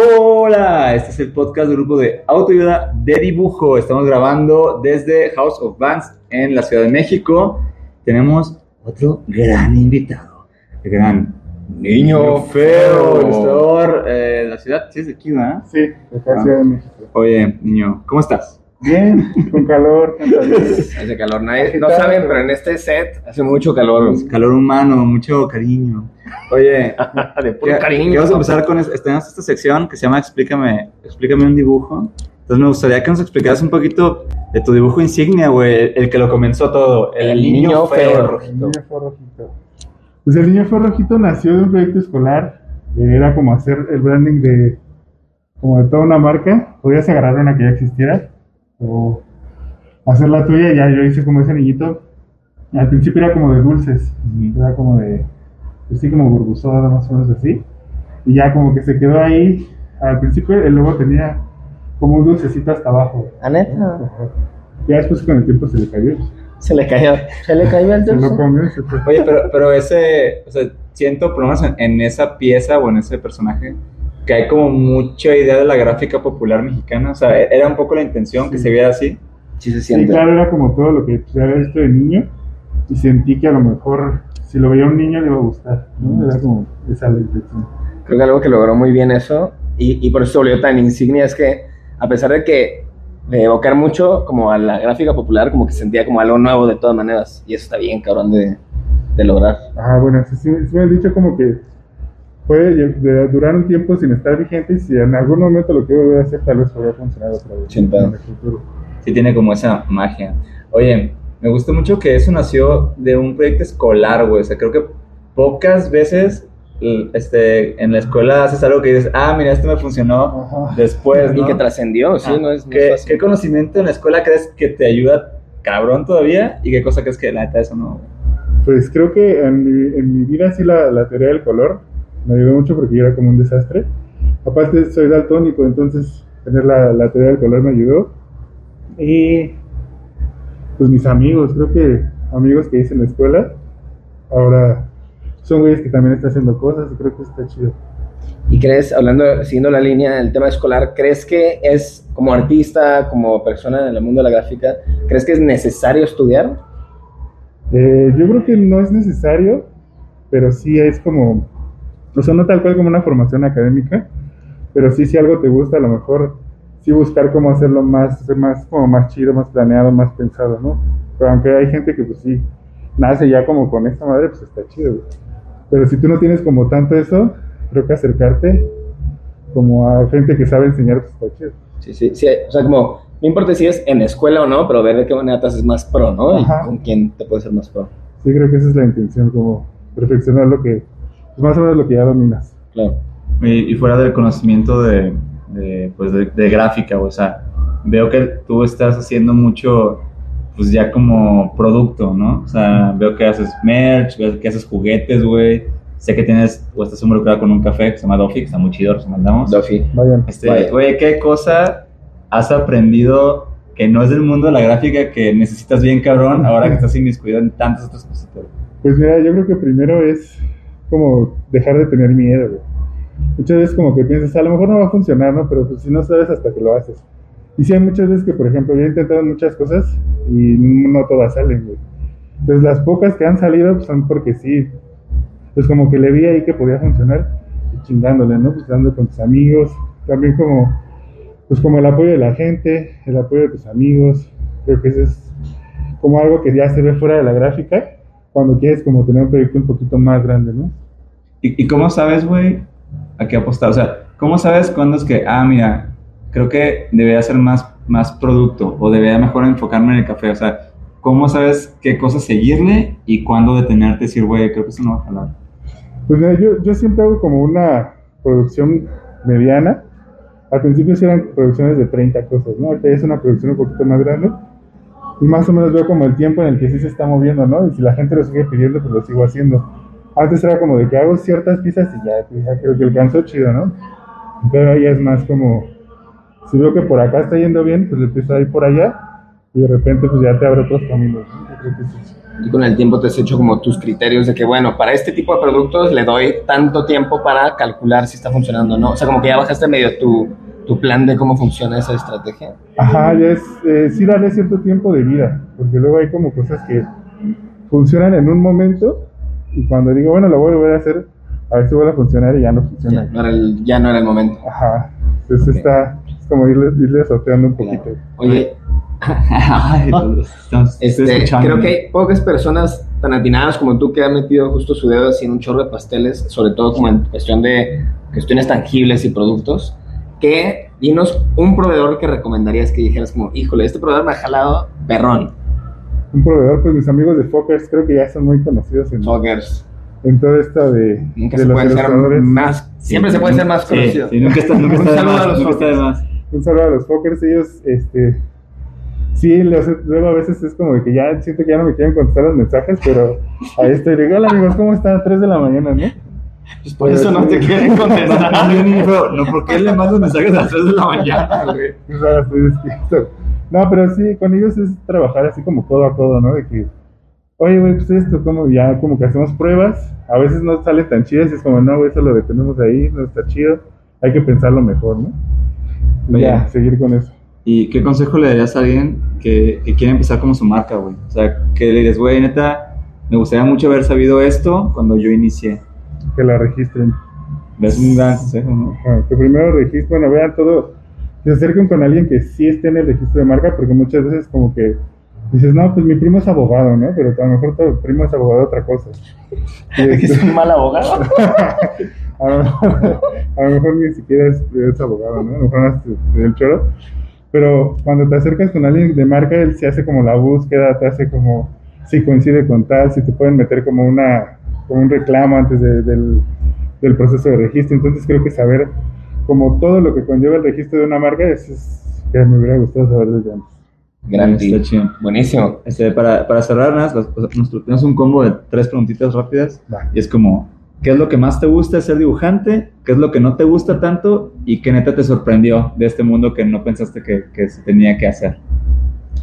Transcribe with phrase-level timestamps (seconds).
[0.00, 3.76] Hola, este es el podcast del grupo de autoayuda de dibujo.
[3.76, 7.60] Estamos grabando desde House of Bands en la Ciudad de México.
[8.04, 10.46] Tenemos otro gran invitado,
[10.84, 11.34] el gran
[11.80, 14.88] Niño Feo, ilustrador eh, la ciudad.
[14.92, 15.64] Sí, es de aquí, ¿verdad?
[15.66, 16.42] Sí, de ah.
[16.44, 16.94] Ciudad de México.
[17.14, 18.62] Oye, niño, ¿cómo estás?
[18.80, 20.16] Bien, con calor.
[20.20, 24.14] hace calor, nadie, no saben, pero en este set hace mucho calor.
[24.28, 26.08] calor humano, mucho cariño.
[26.52, 26.94] Oye,
[27.42, 28.20] de puro cariño.
[28.20, 32.12] Vamos a empezar con tenemos esta sección que se llama Explícame, explícame un dibujo.
[32.42, 36.18] Entonces me gustaría que nos explicaras un poquito de tu dibujo insignia, güey, el, que
[36.18, 38.52] lo comenzó todo, el, niño, feo, rojito.
[38.52, 39.50] El niño feo rojito.
[40.24, 42.62] Pues el niño feo rojito nació de un proyecto escolar,
[42.96, 44.78] era como hacer el branding de
[45.60, 48.30] como de toda una marca, podías agarrar una que ya existiera
[48.78, 49.22] o
[50.06, 52.02] hacer la tuya, ya yo hice como ese niñito.
[52.72, 54.12] Al principio era como de dulces,
[54.56, 55.24] era como de,
[55.86, 57.62] así pues como burbusada, más o menos así.
[58.26, 59.68] Y ya como que se quedó ahí.
[60.00, 61.38] Al principio el logo tenía
[61.98, 63.28] como un dulcecito hasta abajo.
[63.42, 64.10] ¿A neta?
[64.86, 66.16] Ya después con el tiempo se le cayó.
[66.58, 68.28] Se le cayó, se le cayó el dulce.
[69.06, 72.98] Oye, pero, pero ese, o sea, siento por lo menos en esa pieza o en
[72.98, 73.76] ese personaje,
[74.28, 77.12] que hay como mucha idea de la gráfica popular mexicana.
[77.12, 79.16] O sea, era un poco la intención que se viera así.
[79.56, 80.08] Sí, se siente.
[80.08, 82.28] Sí, claro, era como todo lo que se había visto de niño.
[82.90, 85.88] Y sentí que a lo mejor, si lo veía un niño, le iba a gustar.
[85.98, 86.30] ¿no?
[86.30, 87.66] Era como esa la intención.
[88.04, 90.78] Creo que algo que logró muy bien eso, y, y por eso se volvió tan
[90.78, 91.62] insignia, es que
[91.98, 92.84] a pesar de que
[93.30, 96.76] de evocar mucho como a la gráfica popular, como que sentía como algo nuevo de
[96.76, 97.42] todas maneras.
[97.46, 98.58] Y eso está bien, cabrón, de,
[99.16, 99.56] de lograr.
[99.74, 101.56] Ah, bueno, sí, sí, me han dicho como que
[102.48, 106.20] puede durar un tiempo sin estar vigente y si en algún momento lo quiero volver
[106.20, 107.64] a hacer, tal vez podría funcionar otra vez.
[107.68, 107.90] Sin
[109.04, 110.34] Sí, tiene como esa magia.
[110.70, 114.40] Oye, me gusta mucho que eso nació de un proyecto escolar, güey.
[114.40, 114.84] O sea, creo que
[115.34, 116.48] pocas veces
[117.12, 121.42] este, en la escuela haces algo que dices, ah, mira, esto me funcionó después, ¿no?
[121.42, 124.86] Y que trascendió, sí, no es ¿Qué, ¿Qué conocimiento en la escuela crees que te
[124.86, 126.60] ayuda cabrón todavía?
[126.62, 128.00] ¿Y qué cosa crees que la neta eso no?
[128.64, 131.80] Pues creo que en mi, en mi vida sí la, la teoría del color
[132.28, 133.86] me ayudó mucho porque yo era como un desastre.
[134.44, 138.10] Aparte soy daltónico, entonces tener la, la teoría del color me ayudó.
[138.98, 139.52] Y
[140.76, 143.52] pues mis amigos, creo que amigos que hice en la escuela,
[144.30, 144.88] ahora
[145.42, 147.72] son güeyes que también están haciendo cosas y creo que está chido.
[148.50, 153.42] ¿Y crees, hablando, siguiendo la línea del tema escolar, crees que es como artista, como
[153.42, 156.58] persona en el mundo de la gráfica, crees que es necesario estudiar?
[157.72, 159.66] Eh, yo creo que no es necesario,
[160.30, 161.46] pero sí es como
[162.16, 164.08] o sea, no tal cual como una formación académica,
[164.74, 166.36] pero sí si algo te gusta, a lo mejor
[166.80, 170.80] sí buscar cómo hacerlo más, más, como más chido, más planeado, más pensado, ¿no?
[171.18, 172.40] Pero aunque hay gente que pues sí,
[172.96, 175.02] nace ya como con esta madre, pues está chido,
[175.70, 177.32] Pero si tú no tienes como tanto eso,
[177.70, 178.66] creo que acercarte
[179.54, 181.50] como a gente que sabe enseñar, pues está chido.
[181.80, 184.82] Sí, sí, sí, o sea, como, no importa si es en escuela o no, pero
[184.82, 186.38] ver de qué manera te haces más pro, ¿no?
[186.38, 187.88] Y con quién te puede ser más pro.
[188.24, 190.82] Sí, creo que esa es la intención, como perfeccionar lo que
[191.38, 192.54] más o menos lo que ya dominas.
[192.72, 192.96] Claro.
[193.42, 195.12] Y, fuera del conocimiento de,
[195.96, 197.44] pues de, gráfica, o sea,
[197.84, 200.00] veo que tú estás haciendo mucho,
[200.56, 202.42] pues ya como producto, ¿no?
[202.44, 205.64] O sea, veo que haces merch, veo que haces juguetes, güey.
[205.98, 208.58] Sé que tienes, o estás involucrado con un café que se llama Dofi, que está
[208.58, 209.50] muy chido, los mandamos.
[209.50, 209.84] Dofi.
[209.94, 210.24] Vayan.
[210.26, 211.86] Este, güey, ¿qué cosa
[212.30, 216.68] has aprendido que no es del mundo de la gráfica que necesitas bien cabrón ahora
[216.68, 218.28] que estás inmiscuido en tantas otras cosas?
[218.82, 220.38] Pues mira, yo creo que primero es
[220.90, 222.60] como dejar de tener miedo,
[223.36, 225.48] Muchas veces como que piensas, a lo mejor no va a funcionar, ¿no?
[225.48, 227.02] Pero pues si no sabes hasta que lo haces.
[227.56, 229.98] Y sí hay muchas veces que, por ejemplo, yo he intentado muchas cosas
[230.28, 231.78] y no todas salen, güey.
[232.40, 234.68] Entonces las pocas que han salido pues, son porque sí,
[235.54, 237.40] pues como que le vi ahí que podía funcionar
[237.74, 238.52] y chingándole, ¿no?
[238.52, 239.76] Pues dando con tus amigos,
[240.06, 240.72] también como,
[241.48, 244.32] pues como el apoyo de la gente, el apoyo de tus amigos,
[244.64, 245.32] creo que eso es
[246.00, 247.97] como algo que ya se ve fuera de la gráfica
[248.38, 250.70] cuando quieres como tener un proyecto un poquito más grande, ¿no?
[251.42, 252.62] ¿Y, cómo sabes, güey,
[253.18, 253.70] a qué apostar?
[253.70, 255.90] O sea, ¿cómo sabes cuándo es que, ah, mira,
[256.30, 260.30] creo que debería hacer más, más producto o debería mejor enfocarme en el café?
[260.30, 260.70] O sea,
[261.00, 264.90] ¿cómo sabes qué cosas seguirle y cuándo detenerte y decir, güey, creo que eso no
[264.90, 265.28] va a jalar?
[266.06, 268.86] Pues mira, yo, yo siempre hago como una producción
[269.24, 269.82] mediana
[270.52, 272.68] Al principio sí eran producciones de 30 cosas, ¿no?
[272.68, 274.30] Ahorita ya es una producción un poquito más grande.
[275.20, 277.46] Y más o menos veo como el tiempo en el que sí se está moviendo,
[277.46, 277.66] ¿no?
[277.66, 279.68] Y si la gente lo sigue pidiendo, pues lo sigo haciendo.
[280.14, 283.22] Antes era como de que hago ciertas piezas y ya, pues, ya creo que alcanzó
[283.22, 283.72] chido, ¿no?
[284.52, 285.66] Pero ahí es más como,
[286.50, 288.98] si veo que por acá está yendo bien, pues le empiezo a ir por allá
[289.54, 291.26] y de repente pues ya te abre otros caminos.
[292.44, 295.10] Y con el tiempo te has hecho como tus criterios de que, bueno, para este
[295.10, 298.90] tipo de productos le doy tanto tiempo para calcular si está funcionando o no.
[298.90, 300.28] O sea, como que ya bajaste medio tu,
[300.68, 302.54] tu plan de cómo funciona esa estrategia.
[302.76, 306.60] Ajá, ya es, eh, sí darle cierto tiempo de vida, porque luego hay como cosas
[306.68, 306.84] que
[307.70, 309.04] funcionan en un momento
[309.52, 311.06] y cuando digo, bueno, lo voy a volver a hacer,
[311.50, 313.04] a ver si vuelve a funcionar y ya no Ya funciona.
[313.10, 314.38] no era el, ya no era el momento.
[314.48, 314.90] Ajá,
[315.22, 317.90] entonces está, es como irle, irle sorteando un poquito.
[318.18, 318.52] Oye,
[319.00, 319.90] Ay,
[320.80, 324.88] este, creo que hay pocas personas tan atinadas como tú que han metido justo su
[324.88, 329.04] dedo así en un chorro de pasteles, sobre todo como en cuestión de cuestiones tangibles
[329.04, 329.76] y productos,
[330.20, 334.68] que dinos un proveedor que recomendarías que dijeras como, híjole, este proveedor me ha jalado
[334.86, 335.30] perrón.
[336.12, 339.66] Un proveedor, pues mis amigos de Fokkers creo que ya son muy conocidos en, Foggers.
[340.04, 343.64] en todo esto de, Nunca de se los ser más, siempre se puede ser más
[343.66, 344.08] conocido.
[344.08, 346.04] sí, nunca está, nunca Un está saludo a los más.
[346.32, 348.20] Un saludo a los Fokkers, ellos, este,
[349.14, 351.74] sí, los- luego a veces es como de que ya siento que ya no me
[351.74, 353.18] quieren contestar los mensajes, pero
[353.58, 354.96] ahí estoy, digo, hola amigos, ¿cómo están?
[354.96, 356.07] A 3 de la mañana, ¿no?
[356.62, 358.32] Pues por eso no te quieren contestar.
[358.32, 360.86] No, yo ni- pero, no, ¿por qué le mandas mensajes a las 3 de la
[360.86, 361.74] mañana, güey?
[363.50, 366.34] No, pero sí, con ellos es trabajar así como codo a codo, ¿no?
[366.34, 366.66] De que,
[367.38, 371.04] oye, güey, pues esto, como ya como que hacemos pruebas, a veces no sale tan
[371.04, 373.60] chidas es como, no, güey, eso lo detenemos ahí, no está chido,
[374.02, 375.12] hay que pensarlo mejor, ¿no?
[376.10, 376.24] Y Oye.
[376.24, 377.12] ya, seguir con eso.
[377.44, 380.94] ¿Y qué consejo le darías a alguien que, que quiere empezar como su marca, güey?
[381.06, 382.76] O sea, que le dices, güey, neta,
[383.10, 385.62] me gustaría mucho haber sabido esto cuando yo inicié.
[386.16, 386.92] Que la registren.
[387.60, 388.76] Es un gran consejo, ¿no?
[389.08, 390.74] Que primero registren, bueno, vean todo,
[391.24, 394.28] se acerquen con alguien que sí esté en el registro de marca, porque muchas veces
[394.28, 394.76] como que
[395.32, 396.92] dices, no, pues mi primo es abogado, ¿no?
[396.94, 398.90] Pero a lo mejor tu primo es abogado de otra cosa.
[399.76, 401.02] Y que es un mal abogado.
[402.20, 403.00] a, lo mejor,
[403.36, 405.34] a lo mejor ni siquiera es, es abogado, ¿no?
[405.34, 405.82] A lo mejor
[406.14, 406.68] te el choro.
[407.30, 410.86] Pero cuando te acercas con alguien de marca, él se hace como la búsqueda, te
[410.86, 411.50] hace como
[411.86, 414.37] si coincide con tal, si te pueden meter como una
[414.68, 416.20] como un reclamo antes de- del,
[416.82, 417.76] del proceso de registro.
[417.76, 418.68] Entonces creo que saber
[419.26, 422.56] como todo lo que conlleva el registro de una marca es, es que me hubiera
[422.58, 423.48] gustado saber desde antes.
[424.08, 424.62] Gran Está tip.
[424.62, 424.90] chido.
[425.02, 425.58] Buenísimo.
[425.64, 426.92] Este, para, para cerrar,
[427.64, 429.60] tenemos un combo de tres preguntitas rápidas.
[429.72, 429.90] Va.
[429.92, 430.48] Y es como,
[430.82, 432.70] ¿qué es lo que más te gusta de ser dibujante?
[432.84, 434.32] ¿Qué es lo que no te gusta tanto?
[434.46, 437.98] ¿Y qué neta te sorprendió de este mundo que no pensaste que, que se tenía
[437.98, 438.38] que hacer?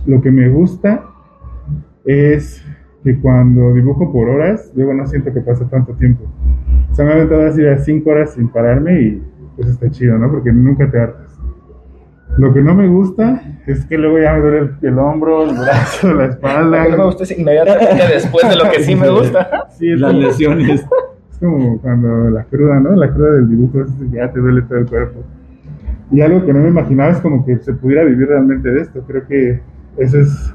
[0.05, 1.03] Lo que me gusta
[2.05, 2.63] es
[3.05, 6.25] que cuando dibujo por horas, luego no siento que pasa tanto tiempo.
[6.91, 9.23] O sea, me he aventado así a cinco horas sin pararme y
[9.55, 10.29] pues está chido, ¿no?
[10.31, 11.39] Porque nunca te hartas.
[12.39, 15.55] Lo que no me gusta es que luego ya me duele el, el hombro, el
[15.55, 16.79] brazo, la espalda.
[16.79, 19.67] Lo que no me gusta es inmediatamente después de lo que sí me gusta.
[19.69, 20.81] Sí, es Las como, lesiones.
[21.31, 22.95] es como cuando la cruda, ¿no?
[22.95, 25.19] La cruda del dibujo es que ya te duele todo el cuerpo.
[26.11, 29.01] Y algo que no me imaginaba es como que se pudiera vivir realmente de esto.
[29.07, 29.61] Creo que
[29.97, 30.53] eso es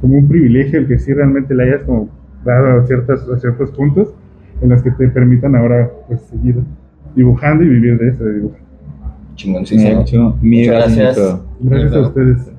[0.00, 2.08] como un privilegio el que sí realmente le hayas como
[2.44, 4.14] dado a, ciertas, a ciertos puntos
[4.60, 6.56] en los que te permitan ahora pues seguir
[7.14, 8.60] dibujando y vivir de eso, de dibujar.
[9.34, 10.36] Chingoncísimo.
[10.40, 11.40] Muchas gracias.
[11.60, 12.57] Gracias a ustedes.